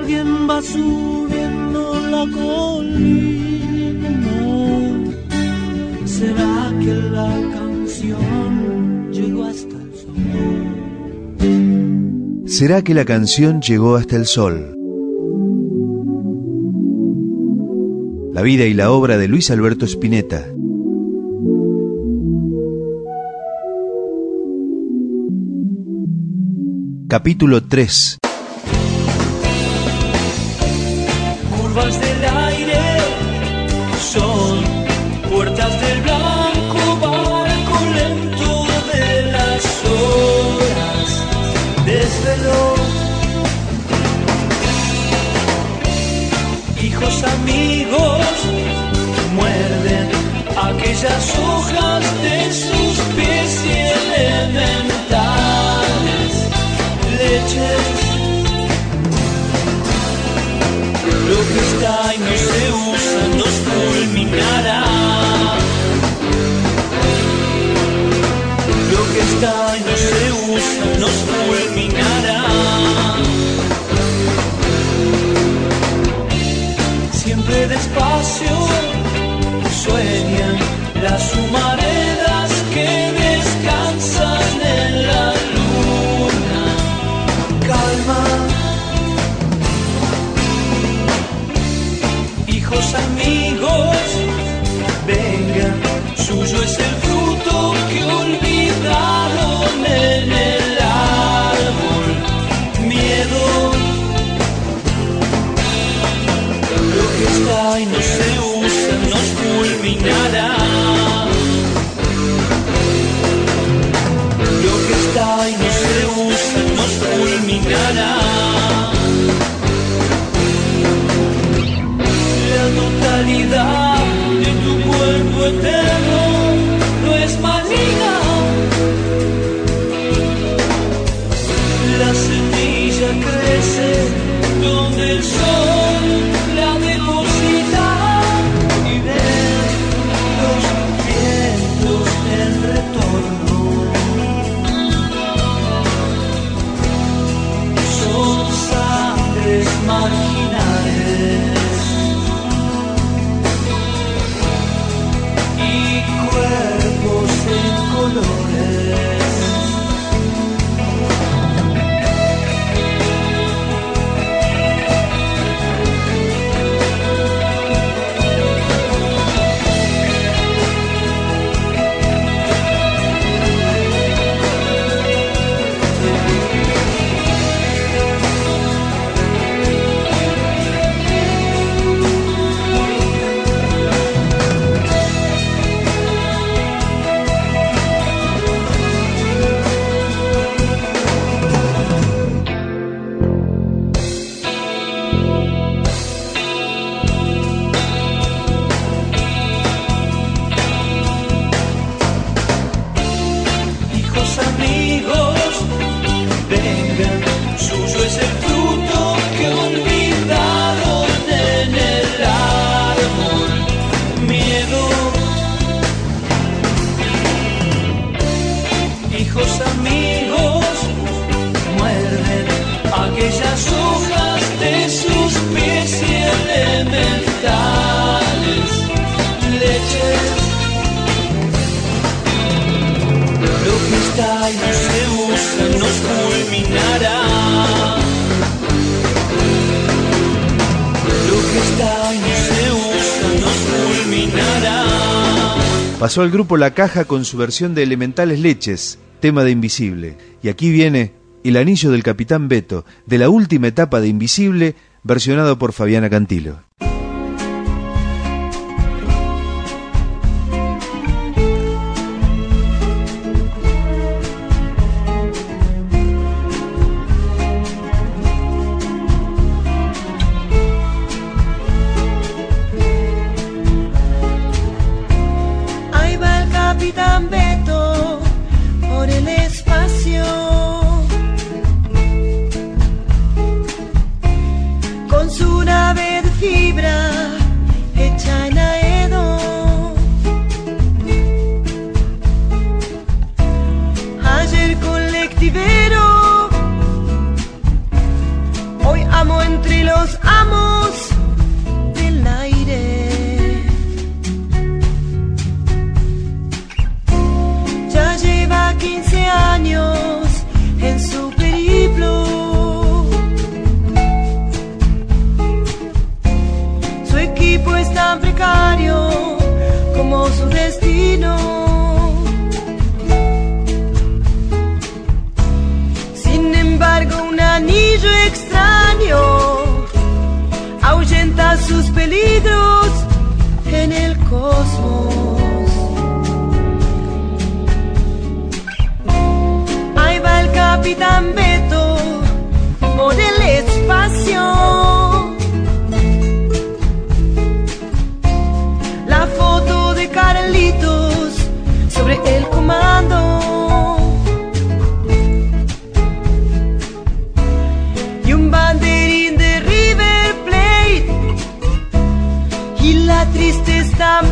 [0.00, 4.08] Alguien va subiendo la colina.
[6.06, 10.14] ¿Será que la canción llegó hasta el sol?
[12.46, 14.74] ¿Será que la canción llegó hasta el sol?
[18.32, 20.46] La vida y la obra de Luis Alberto Spinetta.
[27.06, 28.20] Capítulo 3
[31.72, 32.82] Curvas del aire
[34.12, 34.64] son
[35.30, 41.08] puertas del blanco barco lento de las horas.
[41.86, 42.74] Desveló.
[46.82, 48.26] Hijos amigos
[49.36, 50.08] muerden
[50.70, 51.59] aquellas hojas
[107.80, 110.48] y no se usa nos fulminará.
[114.64, 115.98] Lo que está y no se
[116.28, 118.12] usa nos fulminará.
[122.52, 124.04] La totalidad
[124.42, 125.79] de tu cuerpo eterno
[204.70, 205.29] Hijos
[246.00, 250.16] Pasó al grupo La Caja con su versión de Elementales Leches, tema de Invisible.
[250.42, 251.12] Y aquí viene
[251.44, 256.69] El Anillo del Capitán Beto, de la última etapa de Invisible, versionado por Fabiana Cantilo.
[300.00, 300.90] Los amos
[301.94, 303.64] del aire.
[307.94, 310.26] Ya lleva 15 años
[310.80, 312.12] en su periplo.
[317.10, 318.96] Su equipo es tan precario
[319.96, 321.69] como su destino.
[332.00, 332.90] Peligros
[333.66, 335.09] en el cosmos.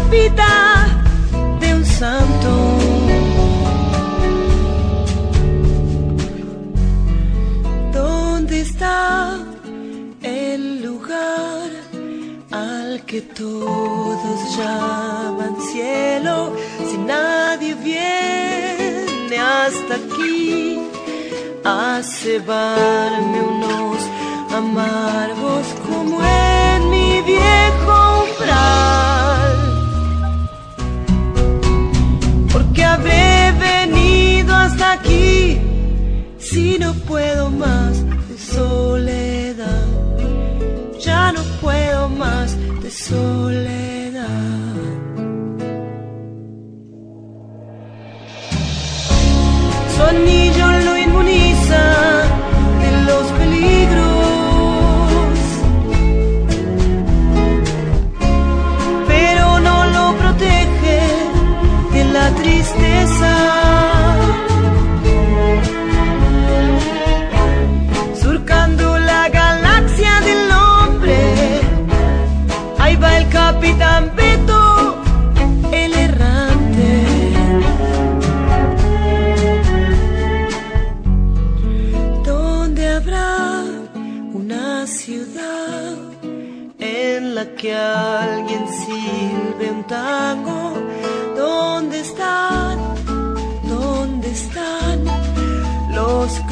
[0.08, 0.86] Estampita
[1.60, 2.50] de un santo.
[7.92, 9.38] ¿Dónde está
[10.22, 11.70] el lugar
[12.50, 16.52] al que todos llaman cielo?
[16.88, 20.80] Si nadie viene hasta aquí
[21.64, 23.98] a cebarme unos
[24.54, 28.07] amargos como en mi viejo
[34.98, 35.58] aquí
[36.38, 39.86] si no puedo más de soledad.
[41.00, 43.97] Ya no puedo más de soledad.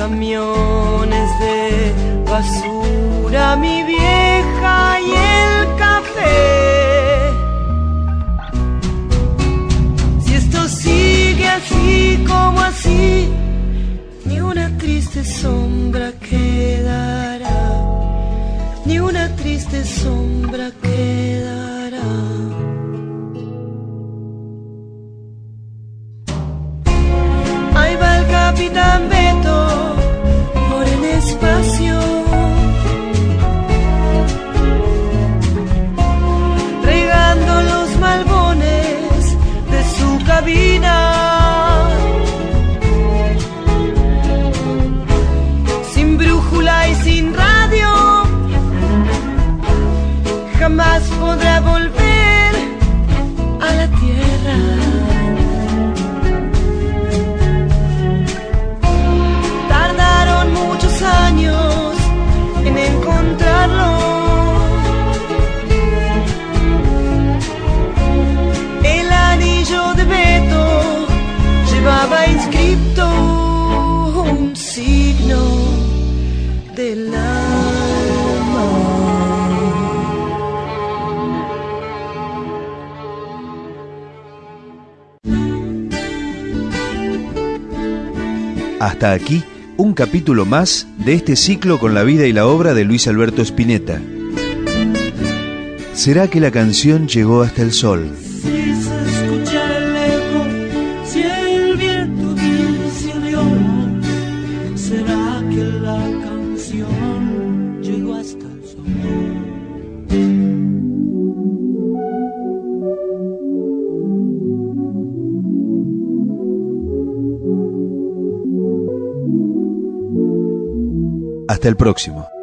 [0.07, 1.93] Camiones de
[2.31, 5.11] basura, mi vieja y
[5.41, 7.33] el café?
[10.25, 13.29] Si esto sigue así como así,
[14.27, 17.59] ni una triste sombra quedará,
[18.85, 22.09] ni una triste sombra quedará.
[27.75, 29.16] Ahí va el capitán
[50.67, 52.53] jamás podrá volver
[53.67, 54.59] a la tierra.
[59.69, 61.95] Tardaron muchos años
[62.65, 63.91] en encontrarlo.
[68.83, 70.67] El anillo de Beto
[71.71, 73.07] llevaba inscripto
[74.31, 75.43] un signo
[76.75, 77.36] del alma.
[88.97, 89.45] Hasta aquí,
[89.77, 93.43] un capítulo más de este ciclo con la vida y la obra de Luis Alberto
[93.43, 94.01] Spinetta.
[95.93, 98.17] ¿Será que la canción llegó hasta el sol?
[104.77, 109.26] Será que la canción llegó hasta el sol.
[121.49, 122.36] Hasta el próximo.